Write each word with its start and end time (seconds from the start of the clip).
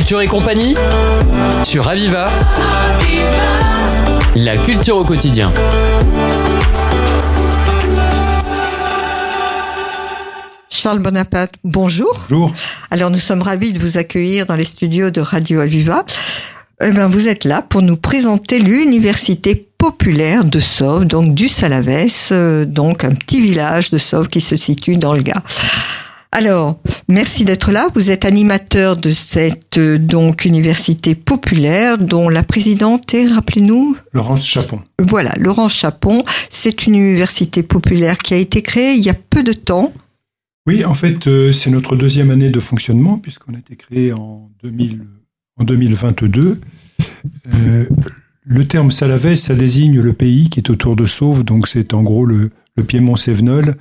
Culture 0.00 0.22
et 0.22 0.28
compagnie 0.28 0.74
sur 1.62 1.86
Aviva. 1.86 2.30
La 4.34 4.56
culture 4.56 4.96
au 4.96 5.04
quotidien. 5.04 5.52
Charles 10.70 11.00
Bonaparte, 11.00 11.52
bonjour. 11.64 12.24
Bonjour. 12.30 12.50
Alors 12.90 13.10
nous 13.10 13.18
sommes 13.18 13.42
ravis 13.42 13.74
de 13.74 13.78
vous 13.78 13.98
accueillir 13.98 14.46
dans 14.46 14.54
les 14.56 14.64
studios 14.64 15.10
de 15.10 15.20
Radio 15.20 15.60
Aviva. 15.60 16.06
Eh 16.82 16.92
ben, 16.92 17.06
vous 17.06 17.28
êtes 17.28 17.44
là 17.44 17.60
pour 17.60 17.82
nous 17.82 17.98
présenter 17.98 18.58
l'université 18.58 19.54
populaire 19.76 20.46
de 20.46 20.60
Sauve, 20.60 21.04
donc 21.04 21.34
du 21.34 21.46
Salavès, 21.46 22.30
euh, 22.32 22.64
donc 22.64 23.04
un 23.04 23.12
petit 23.12 23.42
village 23.42 23.90
de 23.90 23.98
Sauve 23.98 24.28
qui 24.28 24.40
se 24.40 24.56
situe 24.56 24.96
dans 24.96 25.12
le 25.12 25.20
Gard. 25.20 25.42
Alors, 26.32 26.78
merci 27.08 27.44
d'être 27.44 27.72
là. 27.72 27.88
Vous 27.94 28.12
êtes 28.12 28.24
animateur 28.24 28.96
de 28.96 29.10
cette 29.10 29.78
euh, 29.78 29.98
donc 29.98 30.44
université 30.44 31.16
populaire 31.16 31.98
dont 31.98 32.28
la 32.28 32.44
présidente 32.44 33.12
est, 33.14 33.26
rappelez-nous, 33.26 33.96
Laurence 34.12 34.46
Chapon. 34.46 34.80
voilà, 35.00 35.32
Laurence 35.38 35.74
Chapon. 35.74 36.24
C'est 36.48 36.86
une 36.86 36.94
université 36.94 37.64
populaire 37.64 38.18
qui 38.18 38.34
a 38.34 38.36
été 38.36 38.62
créée 38.62 38.94
il 38.94 39.04
y 39.04 39.10
a 39.10 39.14
peu 39.14 39.42
de 39.42 39.52
temps. 39.52 39.92
Oui, 40.68 40.84
en 40.84 40.94
fait, 40.94 41.26
euh, 41.26 41.52
c'est 41.52 41.70
notre 41.70 41.96
deuxième 41.96 42.30
année 42.30 42.50
de 42.50 42.60
fonctionnement 42.60 43.18
puisqu'on 43.18 43.54
a 43.54 43.58
été 43.58 43.74
créé 43.74 44.12
en, 44.12 44.50
2000, 44.62 45.04
en 45.56 45.64
2022. 45.64 46.60
Euh, 47.52 47.86
le 48.44 48.68
terme 48.68 48.92
Salavès, 48.92 49.42
ça 49.42 49.54
désigne 49.54 50.00
le 50.00 50.12
pays 50.12 50.48
qui 50.48 50.60
est 50.60 50.70
autour 50.70 50.94
de 50.94 51.06
Sauve, 51.06 51.42
donc 51.42 51.66
c'est 51.66 51.92
en 51.92 52.02
gros 52.02 52.24
le, 52.24 52.50
le 52.76 52.84
Piémont-Sévenol. 52.84 53.74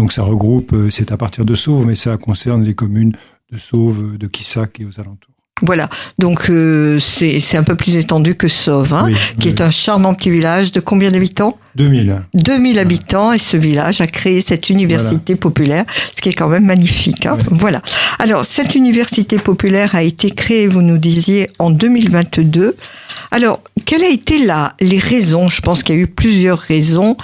Donc 0.00 0.12
ça 0.12 0.22
regroupe, 0.22 0.72
euh, 0.72 0.88
c'est 0.90 1.12
à 1.12 1.18
partir 1.18 1.44
de 1.44 1.54
Sauve, 1.54 1.84
mais 1.86 1.94
ça 1.94 2.16
concerne 2.16 2.64
les 2.64 2.72
communes 2.72 3.12
de 3.52 3.58
Sauve, 3.58 4.16
de 4.16 4.26
Quissac 4.26 4.80
et 4.80 4.86
aux 4.86 4.98
alentours. 4.98 5.26
Voilà, 5.60 5.90
donc 6.18 6.48
euh, 6.48 6.98
c'est 6.98 7.38
un 7.58 7.62
peu 7.64 7.74
plus 7.74 7.96
étendu 7.96 8.34
que 8.34 8.48
Sauve, 8.48 8.94
hein, 8.94 9.02
Oui, 9.04 9.14
qui 9.38 9.48
oui. 9.48 9.54
est 9.54 9.60
un 9.60 9.70
charmant 9.70 10.14
petit 10.14 10.30
village 10.30 10.72
de 10.72 10.80
combien 10.80 11.10
d'habitants? 11.10 11.58
2000. 11.76 12.22
2000 12.32 12.78
habitants 12.78 13.34
et 13.34 13.38
ce 13.38 13.58
village 13.58 14.00
a 14.00 14.06
créé 14.06 14.40
cette 14.40 14.70
université 14.70 15.36
populaire, 15.36 15.84
ce 16.16 16.22
qui 16.22 16.30
est 16.30 16.32
quand 16.32 16.48
même 16.48 16.64
magnifique. 16.64 17.26
hein. 17.26 17.34
Ouais. 17.36 17.44
Voilà. 17.50 17.82
Alors, 18.18 18.46
cette 18.46 18.74
université 18.74 19.36
populaire 19.36 19.94
a 19.94 20.02
été 20.02 20.30
créée, 20.30 20.66
vous 20.66 20.80
nous 20.80 20.96
disiez, 20.96 21.50
en 21.58 21.70
2022. 21.70 22.74
Alors, 23.30 23.60
quelles 23.84 24.02
a 24.04 24.08
été 24.08 24.46
là 24.46 24.74
les 24.80 24.98
raisons? 24.98 25.50
Je 25.50 25.60
pense 25.60 25.82
qu'il 25.82 25.94
y 25.94 25.98
a 25.98 26.00
eu 26.00 26.06
plusieurs 26.06 26.58
raisons 26.58 27.18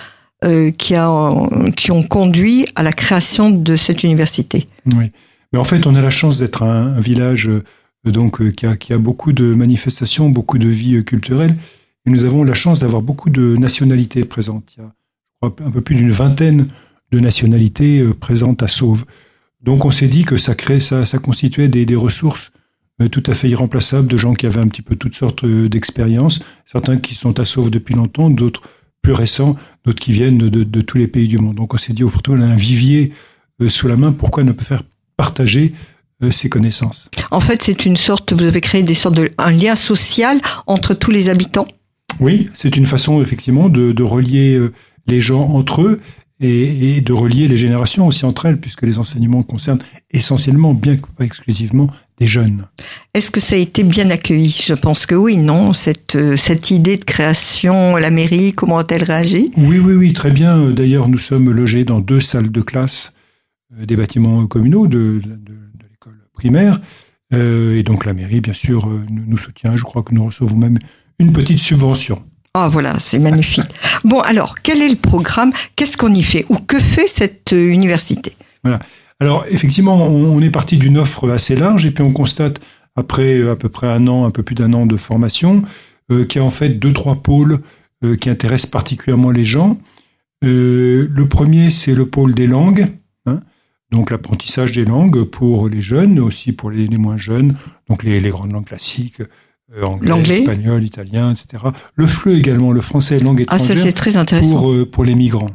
euh, 0.45 0.70
qui, 0.70 0.95
a, 0.95 1.33
qui 1.77 1.91
ont 1.91 2.03
conduit 2.03 2.67
à 2.75 2.83
la 2.83 2.92
création 2.92 3.51
de 3.51 3.77
cette 3.77 4.03
université. 4.03 4.67
Oui. 4.95 5.11
Mais 5.53 5.59
en 5.59 5.65
fait, 5.65 5.87
on 5.87 5.95
a 5.95 6.03
la 6.03 6.11
chance 6.11 6.39
d'être 6.39 6.62
un, 6.62 7.01
village 7.01 7.48
euh, 7.48 7.62
donc 8.05 8.41
euh, 8.41 8.51
qui 8.51 8.92
a, 8.92 8.98
beaucoup 8.98 9.33
de 9.33 9.55
manifestations, 9.55 10.31
beaucoup 10.31 10.59
de 10.59 10.69
vie 10.69 10.97
euh, 10.97 11.03
culturelle. 11.03 11.57
Et 12.07 12.11
nous 12.11 12.25
avons 12.25 12.45
la 12.45 12.55
chance 12.55 12.81
d'avoir 12.81 13.03
beaucoup 13.03 13.31
de 13.31 13.57
nationalités 13.57 14.25
présentes. 14.25 14.75
Il 14.77 14.83
y 14.83 14.84
a 14.84 14.92
un 15.47 15.70
peu 15.70 15.81
plus 15.81 15.97
d'une 15.97 16.11
vingtaine 16.11 16.69
de 17.12 17.20
nationalités 17.20 18.01
euh, 18.01 18.14
présentes 18.14 18.62
à 18.62 18.69
Sauve. 18.69 19.05
Donc 19.62 19.84
on 19.84 19.91
s'est 19.91 20.09
dit 20.09 20.25
que 20.25 20.37
ça, 20.37 20.55
crée, 20.55 20.81
ça, 20.81 21.05
constituait 21.19 21.69
des, 21.69 21.97
ressources 21.97 22.53
euh, 23.01 23.09
tout 23.09 23.23
à 23.27 23.34
fait 23.34 23.48
irremplaçables 23.48 24.09
de 24.09 24.17
gens 24.17 24.34
qui 24.34 24.47
avaient 24.47 24.61
un 24.61 24.69
petit 24.69 24.83
peu 24.83 24.97
toutes 24.97 25.14
sortes 25.14 25.45
euh, 25.45 25.69
d'expériences. 25.69 26.41
Certains 26.64 26.98
qui 26.98 27.14
sont 27.14 27.39
à 27.41 27.45
Sauve 27.45 27.70
depuis 27.70 27.95
longtemps, 27.95 28.31
d'autres 28.31 28.62
plus 29.06 29.12
récents, 29.12 29.54
d'autres 29.84 30.00
qui 30.00 30.10
viennent 30.10 30.36
de, 30.36 30.80
tous 30.80 30.98
les 30.98 31.06
pays 31.06 31.28
du 31.28 31.38
monde. 31.38 31.54
Donc 31.54 31.72
on 31.74 31.76
s'est 31.76 31.92
dit, 31.92 32.02
au 32.02 32.10
on 32.28 32.40
a 32.40 32.44
un 32.44 32.56
vivier 32.56 33.12
euh, 33.62 33.68
sous 33.68 33.86
la 33.86 33.96
main, 33.96 34.10
pourquoi 34.10 34.42
ne 34.42 34.50
pas 34.50 34.64
faire 34.64 34.82
partager 35.16 35.74
euh, 36.24 36.32
ses 36.32 36.48
connaissances? 36.48 37.08
En 37.30 37.38
fait, 37.38 37.62
c'est 37.62 37.86
une 37.86 37.96
sorte, 37.96 38.32
vous 38.32 38.42
avez 38.42 38.60
créé 38.60 38.82
des 38.82 38.94
sortes 38.94 39.14
de, 39.14 39.30
un 39.38 39.52
lien 39.52 39.77
social 39.77 40.40
entre 40.66 40.92
tous 40.92 41.12
les 41.12 41.28
habitants. 41.28 41.68
Oui, 42.18 42.50
c'est 42.52 42.77
une 42.77 42.84
façon 42.84 43.22
effectivement 43.22 43.68
de, 43.68 43.92
de 43.92 44.02
relier 44.02 44.55
euh, 44.56 44.72
les 45.06 45.20
gens 45.20 45.50
entre 45.50 45.83
eux 45.83 46.00
et, 46.40 46.96
et 46.96 47.00
de 47.00 47.12
relier 47.12 47.46
les 47.46 47.56
générations 47.56 48.08
aussi 48.08 48.24
entre 48.24 48.46
elles, 48.46 48.58
puisque 48.58 48.83
les 48.83 48.98
enseignements 48.98 49.45
concernent 49.45 49.83
essentiellement, 50.11 50.74
bien 50.74 50.96
que 50.96 51.06
pas 51.16 51.24
exclusivement, 51.24 51.90
des 52.18 52.27
jeunes. 52.27 52.64
Est-ce 53.14 53.30
que 53.30 53.40
ça 53.40 53.54
a 53.56 53.58
été 53.58 53.82
bien 53.84 54.08
accueilli? 54.10 54.48
Je 54.64 54.74
pense 54.74 55.04
que 55.06 55.14
oui, 55.14 55.36
non 55.36 55.72
Cette, 55.72 56.16
euh, 56.16 56.36
cette 56.36 56.70
idée 56.70 56.96
de 56.96 57.04
création, 57.04 57.96
la 57.96 58.10
mairie, 58.10 58.52
comment 58.52 58.78
a-t-elle 58.78 59.04
réagi? 59.04 59.50
Oui, 59.56 59.78
oui, 59.78 59.94
oui, 59.94 60.12
très 60.12 60.30
bien. 60.30 60.70
D'ailleurs, 60.70 61.08
nous 61.08 61.18
sommes 61.18 61.50
logés 61.50 61.84
dans 61.84 62.00
deux 62.00 62.20
salles 62.20 62.50
de 62.50 62.60
classe 62.62 63.12
euh, 63.78 63.84
des 63.84 63.96
bâtiments 63.96 64.46
communaux 64.46 64.86
de, 64.86 65.20
de- 65.22 65.36
de 65.36 65.54
l'école 65.90 66.18
primaire. 66.32 66.80
Euh, 67.34 67.77
et 67.77 67.82
donc 67.82 68.04
la 68.06 68.12
mairie, 68.14 68.40
bien 68.40 68.52
sûr, 68.54 68.86
nous, 69.10 69.24
nous 69.27 69.38
soutient. 69.38 69.77
Je 69.77 69.83
crois 69.83 70.02
que 70.02 70.14
nous 70.14 70.24
recevons 70.24 70.56
même 70.56 70.78
une 71.18 71.33
petite 71.33 71.58
subvention. 71.58 72.22
Ah 72.54 72.68
voilà, 72.68 72.98
c'est 72.98 73.18
magnifique. 73.18 73.66
Bon, 74.04 74.20
alors, 74.20 74.54
quel 74.62 74.80
est 74.80 74.88
le 74.88 74.96
programme? 74.96 75.52
Qu'est-ce 75.74 75.98
qu'on 75.98 76.14
y 76.14 76.22
fait? 76.22 76.46
Ou 76.48 76.56
que 76.56 76.78
fait 76.80 77.06
cette 77.06 77.52
université? 77.52 78.33
Alors, 79.20 79.44
effectivement, 79.48 79.96
on, 80.06 80.36
on 80.36 80.40
est 80.40 80.50
parti 80.50 80.77
d'une 80.77 80.98
offre 80.98 81.30
assez 81.30 81.56
large 81.56 81.86
et 81.86 81.90
puis 81.90 82.04
on 82.04 82.12
constate, 82.12 82.60
après 82.96 83.38
euh, 83.38 83.52
à 83.52 83.56
peu 83.56 83.68
près 83.68 83.86
un 83.88 84.06
an, 84.08 84.24
un 84.27 84.30
peu 84.30 84.42
plus 84.42 84.54
d'un 84.54 84.72
an 84.72 84.86
de 84.86 84.96
formation, 84.96 85.62
euh, 86.12 86.24
qu'il 86.24 86.40
y 86.40 86.44
a 86.44 86.46
en 86.46 86.50
fait 86.50 86.70
deux, 86.78 86.92
trois 86.92 87.16
pôles 87.16 87.60
euh, 88.04 88.16
qui 88.16 88.28
intéressent 88.30 88.70
particulièrement 88.70 89.30
les 89.30 89.44
gens. 89.44 89.78
Euh, 90.44 91.08
le 91.10 91.27
premier, 91.28 91.70
c'est 91.70 91.94
le 91.94 92.06
pôle 92.06 92.34
des 92.34 92.46
langues, 92.46 92.88
hein, 93.24 93.40
donc 93.90 94.10
l'apprentissage 94.10 94.72
des 94.72 94.84
langues 94.84 95.24
pour 95.24 95.68
les 95.68 95.80
jeunes, 95.80 96.20
aussi 96.20 96.52
pour 96.52 96.70
les, 96.70 96.86
les 96.86 96.98
moins 96.98 97.16
jeunes, 97.16 97.56
donc 97.88 98.02
les, 98.02 98.20
les 98.20 98.30
grandes 98.30 98.52
langues 98.52 98.66
classiques, 98.66 99.22
anglais, 99.83 100.40
espagnol, 100.40 100.84
italien, 100.84 101.33
etc. 101.33 101.64
Le 101.94 102.06
FLE 102.06 102.33
également, 102.36 102.70
le 102.70 102.83
français 102.83 103.18
langue 103.18 103.44
Ah, 103.48 103.58
ça 103.58 103.64
étrangère, 103.64 103.83
c'est 103.84 103.92
très 103.92 104.16
intéressant. 104.16 104.60
pour, 104.60 104.90
pour 104.90 105.04
les 105.04 105.14
migrants. 105.14 105.50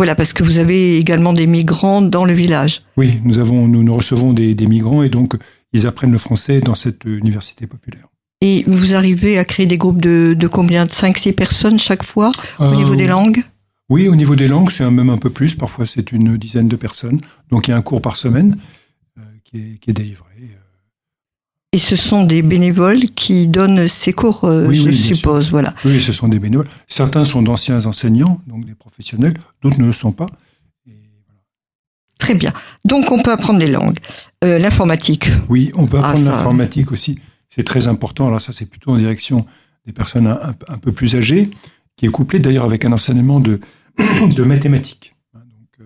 Voilà, 0.00 0.14
parce 0.14 0.32
que 0.32 0.42
vous 0.42 0.58
avez 0.58 0.96
également 0.96 1.34
des 1.34 1.46
migrants 1.46 2.00
dans 2.00 2.24
le 2.24 2.32
village. 2.32 2.80
Oui, 2.96 3.20
nous, 3.22 3.38
avons, 3.38 3.68
nous, 3.68 3.82
nous 3.82 3.94
recevons 3.94 4.32
des, 4.32 4.54
des 4.54 4.66
migrants 4.66 5.02
et 5.02 5.10
donc 5.10 5.34
ils 5.74 5.86
apprennent 5.86 6.10
le 6.10 6.16
français 6.16 6.62
dans 6.62 6.74
cette 6.74 7.04
euh, 7.04 7.18
université 7.18 7.66
populaire. 7.66 8.06
Et 8.40 8.64
vous 8.66 8.94
arrivez 8.94 9.36
à 9.36 9.44
créer 9.44 9.66
des 9.66 9.76
groupes 9.76 10.00
de, 10.00 10.32
de 10.32 10.48
combien 10.48 10.86
De 10.86 10.90
5-6 10.90 11.34
personnes 11.34 11.78
chaque 11.78 12.02
fois 12.02 12.32
au 12.58 12.62
Euh, 12.64 12.76
niveau 12.76 12.96
des 12.96 13.06
langues? 13.06 13.42
Oui, 13.90 14.08
au 14.08 14.16
niveau 14.16 14.36
des 14.36 14.48
langues, 14.48 14.70
c'est 14.70 14.90
même 14.90 15.10
un 15.10 15.18
peu 15.18 15.28
plus. 15.28 15.54
Parfois, 15.54 15.84
c'est 15.84 16.12
une 16.12 16.38
dizaine 16.38 16.68
de 16.68 16.76
personnes. 16.76 17.20
Donc, 17.50 17.68
il 17.68 17.72
y 17.72 17.74
a 17.74 17.76
un 17.76 17.82
cours 17.82 18.00
par 18.00 18.16
semaine 18.16 18.56
euh, 19.18 19.22
qui, 19.44 19.58
est, 19.58 19.78
qui 19.80 19.90
est 19.90 19.92
délivré. 19.92 20.24
Et 21.72 21.78
ce 21.78 21.94
sont 21.94 22.24
des 22.24 22.42
bénévoles 22.42 22.98
qui 23.14 23.46
donnent 23.46 23.86
ces 23.86 24.12
cours, 24.12 24.44
euh, 24.44 24.66
Oui, 24.66 24.74
je 24.74 24.88
oui, 24.88 24.94
suppose. 24.96 25.50
Voilà. 25.50 25.72
Oui, 25.84 26.00
ce 26.00 26.12
sont 26.12 26.26
des 26.26 26.40
bénévoles. 26.40 26.66
Certains 26.88 27.24
sont 27.24 27.42
d'anciens 27.42 27.86
enseignants, 27.86 28.40
donc 28.48 28.64
des 28.64 28.74
professionnels. 28.74 29.34
D'autres 29.62 29.78
ne 29.78 29.86
le 29.86 29.92
sont 29.92 30.10
pas. 30.10 30.26
Et. 30.88 30.94
Très 32.18 32.34
bien. 32.34 32.52
Donc, 32.84 33.12
on 33.12 33.22
peut 33.22 33.30
apprendre 33.30 33.60
les 33.60 33.70
langues. 33.70 33.98
Euh, 34.42 34.58
L'informatique. 34.58 35.30
Oui, 35.48 35.70
on 35.74 35.86
peut 35.86 35.98
Ah, 36.02 36.08
apprendre 36.10 36.24
ça- 36.26 36.32
l'informatique 36.32 36.90
aussi. 36.90 37.20
C'est 37.48 37.62
très 37.64 37.86
important. 37.86 38.26
Alors 38.26 38.40
ça, 38.40 38.52
c'est 38.52 38.66
plutôt 38.66 38.90
en 38.90 38.96
direction 38.96 39.46
des 39.86 39.92
personnes 39.92 40.26
un, 40.26 40.40
un- 40.42 40.54
un 40.74 40.78
peu 40.78 40.90
plus 40.90 41.14
âgées, 41.14 41.50
qui 41.96 42.06
est 42.06 42.10
couplé 42.10 42.40
d'ailleurs 42.40 42.64
avec 42.64 42.84
un 42.84 42.90
enseignement 42.92 43.38
de, 43.38 43.60
de 44.36 44.42
mathématiques. 44.42 45.14
Hein, 45.34 45.40
Donc, 45.48 45.68
euh, 45.80 45.84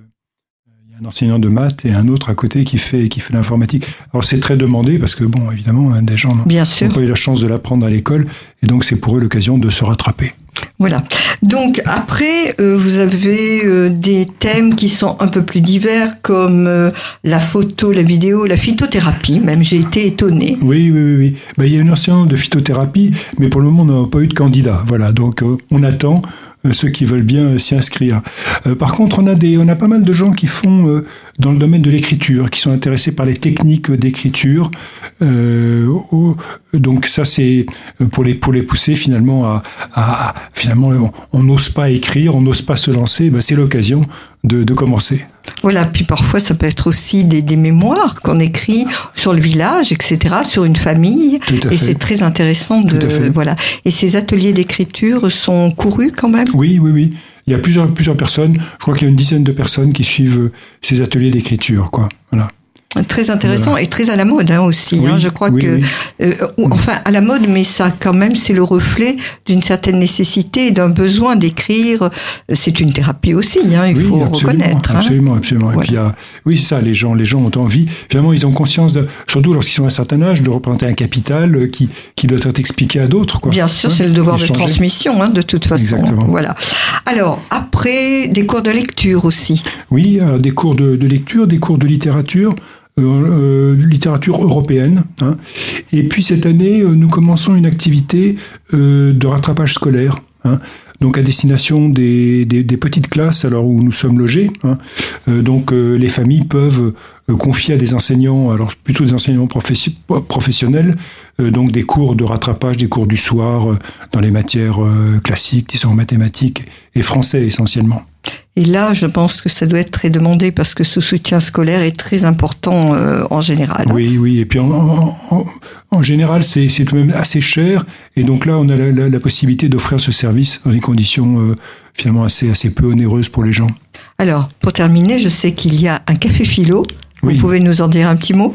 il 0.67 0.73
y 0.73 0.75
a 0.77 0.84
un 1.01 1.07
enseignant 1.07 1.41
de 1.41 1.49
maths 1.49 1.85
et 1.85 1.93
un 1.93 2.07
autre 2.07 2.31
à 2.31 2.35
côté 2.35 2.65
qui 2.65 2.79
fait, 2.79 3.09
qui 3.09 3.19
fait 3.19 3.33
l'informatique. 3.33 3.85
Alors 4.13 4.23
c'est 4.23 4.39
très 4.39 4.57
demandé 4.57 4.99
parce 4.99 5.17
que, 5.17 5.25
bon, 5.25 5.51
évidemment, 5.51 5.93
hein, 5.93 6.03
des 6.03 6.17
gens 6.17 6.33
n'ont 6.35 6.45
pas 6.45 7.01
eu 7.01 7.07
la 7.07 7.15
chance 7.17 7.41
de 7.41 7.49
l'apprendre 7.49 7.85
à 7.85 7.91
l'école 7.91 8.27
et 8.63 8.67
donc 8.67 8.85
c'est 8.85 8.97
pour 8.97 9.17
eux 9.17 9.21
l'occasion 9.21 9.59
de 9.59 9.71
se 9.71 9.83
rattraper. 9.83 10.35
Voilà. 10.79 11.03
Donc 11.43 11.83
après, 11.85 12.55
euh, 12.61 12.77
vous 12.77 12.99
avez 12.99 13.65
euh, 13.65 13.89
des 13.89 14.27
thèmes 14.39 14.77
qui 14.77 14.89
sont 14.89 15.17
un 15.19 15.27
peu 15.27 15.43
plus 15.43 15.63
divers, 15.63 16.23
comme 16.23 16.69
euh, 16.69 16.93
la 17.25 17.41
photo, 17.41 17.91
la 17.91 18.05
vidéo, 18.05 18.47
la 18.47 18.57
phytothérapie. 18.57 19.41
Même 19.41 19.65
j'ai 19.65 19.79
été 19.79 20.07
étonnée. 20.07 20.57
Oui, 20.63 20.93
oui, 20.93 21.01
oui. 21.01 21.17
oui. 21.19 21.37
Ben, 21.59 21.65
il 21.65 21.73
y 21.73 21.77
a 21.77 21.81
une 21.81 21.91
enseignante 21.91 22.29
de 22.29 22.37
phytothérapie, 22.37 23.11
mais 23.41 23.49
pour 23.49 23.61
le 23.61 23.69
moment, 23.69 23.83
on 23.83 24.03
n'a 24.03 24.09
pas 24.09 24.21
eu 24.21 24.29
de 24.29 24.35
candidat. 24.35 24.85
Voilà, 24.87 25.11
donc 25.11 25.43
on 25.73 25.83
attend 25.83 26.23
ceux 26.73 26.89
qui 26.89 27.05
veulent 27.05 27.23
bien 27.23 27.43
euh, 27.43 27.59
s'y 27.59 27.75
inscrire. 27.75 28.23
Euh, 28.67 28.75
par 28.75 28.95
contre, 28.95 29.19
on 29.19 29.27
a, 29.27 29.35
des, 29.35 29.59
on 29.59 29.69
a 29.69 29.77
pas 29.77 29.89
mal 29.89 30.05
de 30.05 30.13
gens 30.13 30.33
qui 30.33 30.47
font 30.47 30.89
euh, 30.89 31.05
dans 31.39 31.53
le 31.53 31.59
domaine 31.59 31.83
de 31.83 31.91
l'écriture, 31.91 32.51
qui 32.51 32.61
sont 32.61 32.71
intéressés 32.71 33.13
par 33.13 33.27
les 33.27 33.35
techniques 33.35 33.91
d'écriture. 33.91 34.71
Donc 36.77 37.07
ça, 37.07 37.25
c'est 37.25 37.67
euh, 38.01 38.07
pour 38.07 38.25
les, 38.25 38.35
pour 38.35 38.53
les 38.53 38.63
pousser 38.63 38.95
finalement 38.97 39.45
à... 39.47 39.63
à- 39.95 40.35
finalement, 40.53 40.91
on- 41.33 41.43
n'ose 41.43 41.69
pas 41.69 41.91
écrire, 41.91 42.35
on 42.37 42.41
n'ose 42.41 42.63
pas 42.63 42.77
se 42.77 42.91
lancer. 42.91 43.31
Ben, 43.31 43.41
c'est 43.41 43.55
l'occasion 43.55 44.03
de, 44.45 44.65
de 44.65 44.75
commencer. 44.75 45.27
Voilà, 45.63 45.85
puis 45.85 46.05
parfois 46.05 46.41
ça 46.41 46.55
peut 46.55 46.67
être 46.67 46.87
aussi 46.87 47.25
des, 47.25 47.43
des 47.43 47.57
mémoires 47.57 48.21
qu'on 48.23 48.41
écrit 48.41 48.87
sur 49.15 49.33
le 49.35 49.41
village, 49.41 49.93
etc., 49.93 50.37
sur 50.43 50.65
une 50.65 50.77
famille. 50.77 51.39
Tout 51.47 51.69
à 51.69 51.73
Et 51.73 51.77
c'est 51.77 51.95
très 51.99 52.23
intéressant 52.23 52.81
de 52.81 52.97
Tout 52.99 53.07
à 53.07 53.09
fait. 53.09 53.31
voilà. 53.31 53.57
Et 53.85 53.91
ces 53.91 54.17
ateliers 54.17 54.53
d'écriture 54.55 55.31
sont 55.31 55.71
courus 55.71 56.13
quand 56.17 56.29
même? 56.31 56.47
Oui, 56.55 56.79
oui, 56.81 56.91
oui. 56.93 57.15
Il 57.47 57.53
y 57.53 57.55
a 57.55 57.59
plusieurs, 57.59 57.93
plusieurs 57.93 58.17
personnes. 58.17 58.55
Je 58.55 58.79
crois 58.79 58.95
qu'il 58.95 59.03
y 59.03 59.07
a 59.07 59.11
une 59.11 59.17
dizaine 59.17 59.45
de 59.45 59.53
personnes 59.53 59.93
qui 59.93 60.03
suivent 60.03 60.39
euh, 60.39 60.53
ces 60.81 61.03
ateliers 61.03 61.31
d'écriture, 61.31 61.91
quoi. 61.91 62.09
Voilà. 62.31 62.49
Très 63.09 63.31
intéressant 63.31 63.77
et 63.77 63.87
très 63.87 64.11
à 64.11 64.17
la 64.17 64.25
mode 64.25 64.51
hein, 64.51 64.61
aussi. 64.63 64.99
Oui, 65.01 65.11
hein. 65.11 65.19
Je 65.19 65.29
crois 65.29 65.51
oui, 65.51 65.63
que, 65.63 65.77
oui. 65.77 65.85
euh, 66.23 66.33
ou- 66.59 66.69
enfin, 66.71 66.95
à 67.05 67.11
la 67.11 67.21
mode, 67.21 67.43
mais 67.49 67.65
ça, 67.65 67.93
quand 67.99 68.13
même, 68.13 68.37
c'est 68.37 68.53
le 68.53 68.63
reflet 68.63 69.17
d'une 69.47 69.63
certaine 69.63 69.99
nécessité 69.99 70.69
et 70.69 70.71
d'un 70.71 70.89
besoin 70.89 71.37
d'écrire. 71.37 72.11
C'est 72.53 72.79
une 72.81 72.93
thérapie 72.93 73.35
aussi, 73.35 73.59
hein, 73.75 73.89
il 73.89 73.97
Oui, 73.97 74.05
faut 74.05 74.23
absolument, 74.23 74.65
reconnaître. 74.65 74.91
hein. 74.93 74.99
Absolument, 74.99 75.35
absolument. 75.35 75.73
Et 75.73 75.77
puis, 75.77 75.97
a- 75.97 76.15
oui, 76.47 76.57
c'est 76.57 76.67
ça, 76.67 76.81
les 76.81 76.95
gens, 76.95 77.15
les 77.15 77.25
gens 77.25 77.41
ont 77.41 77.59
envie. 77.61 77.87
Finalement, 78.11 78.33
ils 78.33 78.47
ont 78.47 78.53
conscience, 78.53 78.93
de- 78.95 79.07
surtout 79.29 79.53
lorsqu'ils 79.55 79.75
sont 79.75 79.85
à 79.85 79.89
un 79.89 79.91
certain 79.91 80.23
âge, 80.23 80.43
de 80.43 80.51
représenter 80.51 80.87
un 80.87 80.93
capital 80.95 81.57
euh, 81.57 81.67
qui, 81.67 81.89
qui 82.17 82.27
doit 82.27 82.39
être 82.39 82.59
expliqué 82.61 83.01
à 83.01 83.07
d'autres. 83.07 83.41
quoi. 83.41 83.51
Bien 83.51 83.67
sûr, 83.67 83.91
Hein, 83.91 83.95
c'est 83.97 84.07
le 84.07 84.13
devoir 84.15 84.39
de 84.39 84.47
transmission, 84.47 85.23
hein, 85.23 85.29
de 85.29 85.43
toute 85.43 85.65
façon. 85.67 85.83
Exactement. 85.83 86.25
Voilà. 86.29 86.55
Alors, 87.07 87.41
après, 87.51 88.29
des 88.29 88.47
cours 88.47 88.63
de 88.63 88.71
lecture 88.71 89.25
aussi. 89.25 89.63
Oui, 89.91 90.21
alors 90.21 90.39
des 90.39 90.51
cours 90.53 90.75
de, 90.75 90.97
de 90.97 91.07
lecture, 91.07 91.47
des 91.47 91.59
cours 91.59 91.79
de 91.79 91.87
littérature, 91.87 92.55
euh, 93.01 93.03
euh, 93.03 93.87
littérature 93.87 94.41
européenne. 94.45 95.03
hein. 95.21 95.37
Et 95.93 96.05
puis 96.05 96.23
cette 96.23 96.47
année, 96.47 96.81
euh, 96.81 96.95
nous 96.95 97.09
commençons 97.09 97.57
une 97.57 97.67
activité 97.67 98.37
de 98.73 99.27
rattrapage 99.27 99.75
scolaire. 99.75 100.21
hein. 100.45 100.61
Donc 101.01 101.19
à 101.19 101.23
destination 101.23 101.89
des, 101.89 102.47
petites 102.81 103.09
classes, 103.09 103.45
alors 103.45 103.67
où 103.67 103.83
nous 103.83 103.91
sommes 103.91 104.19
logés. 104.21 104.53
hein. 104.63 104.79
Donc 105.27 105.73
les 105.73 106.09
familles 106.09 106.45
peuvent 106.45 106.93
confier 107.39 107.75
à 107.75 107.77
des 107.77 107.95
enseignants, 107.95 108.53
alors 108.53 108.73
plutôt 108.77 109.05
des 109.05 109.13
enseignants 109.13 109.47
professi- 109.47 109.97
professionnels, 110.29 110.97
donc 111.41 111.73
des 111.73 111.83
cours 111.83 112.15
de 112.15 112.23
rattrapage, 112.23 112.77
des 112.77 112.89
cours 112.89 113.09
du 113.09 113.17
soir 113.17 113.77
dans 114.13 114.21
les 114.21 114.31
matières 114.31 114.79
classiques, 115.25 115.67
qui 115.67 115.79
sont 115.79 115.89
en 115.89 115.95
mathématiques 115.95 116.65
et 116.95 117.03
français 117.03 117.45
essentiellement. 117.45 118.03
Et 118.57 118.65
là, 118.65 118.93
je 118.95 119.07
pense 119.07 119.41
que 119.41 119.49
ça 119.49 119.67
doit 119.67 119.81
être 119.81 119.91
très 119.91 120.11
demandé 120.11 120.53
parce 120.53 120.75
que 120.75 120.85
ce 120.85 121.01
soutien 121.01 121.41
scolaire 121.41 121.83
est 121.83 121.97
très 121.97 122.25
important 122.25 122.95
euh, 122.95 123.25
en 123.31 123.41
général. 123.41 123.87
Oui, 123.93 124.17
oui. 124.17 124.39
Et 124.39 124.45
puis 124.47 124.61
en, 124.61 124.71
en- 124.71 125.17
en- 125.31 125.47
en 125.91 126.03
général, 126.03 126.45
c'est 126.45 126.69
tout 126.85 126.95
de 126.95 127.01
même 127.03 127.13
assez 127.17 127.41
cher. 127.41 127.85
Et 128.15 128.23
donc 128.23 128.47
là, 128.47 128.57
on 128.59 128.69
a 128.69 128.77
la, 128.77 128.93
la- 128.93 129.09
la 129.09 129.21
possibilité 129.21 129.69
d'offrir 129.69 129.99
ce 129.99 130.13
service 130.13 130.61
dans 130.65 130.71
des 130.71 130.79
conditions 130.81 131.41
euh, 131.41 131.57
finalement 131.95 132.23
assez, 132.23 132.49
assez 132.49 132.71
peu 132.71 132.87
onéreuses 132.87 133.29
pour 133.29 133.43
les 133.43 133.53
gens. 133.53 133.71
Alors, 134.19 134.49
pour 134.61 134.73
terminer, 134.73 135.19
je 135.19 135.29
sais 135.29 135.53
qu'il 135.53 135.81
y 135.81 135.89
a 135.89 136.03
un 136.07 136.15
café 136.15 136.45
philo. 136.45 136.87
Oui. 137.25 137.35
Vous 137.35 137.41
pouvez 137.41 137.59
nous 137.59 137.83
en 137.83 137.89
dire 137.89 138.09
un 138.09 138.15
petit 138.17 138.35
mot? 138.35 138.55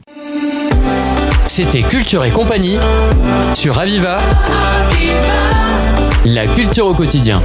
C'était 1.57 1.81
Culture 1.81 2.23
et 2.23 2.29
compagnie 2.29 2.77
sur 3.55 3.79
Aviva. 3.79 4.19
La 6.23 6.45
culture 6.45 6.85
au 6.85 6.93
quotidien. 6.93 7.41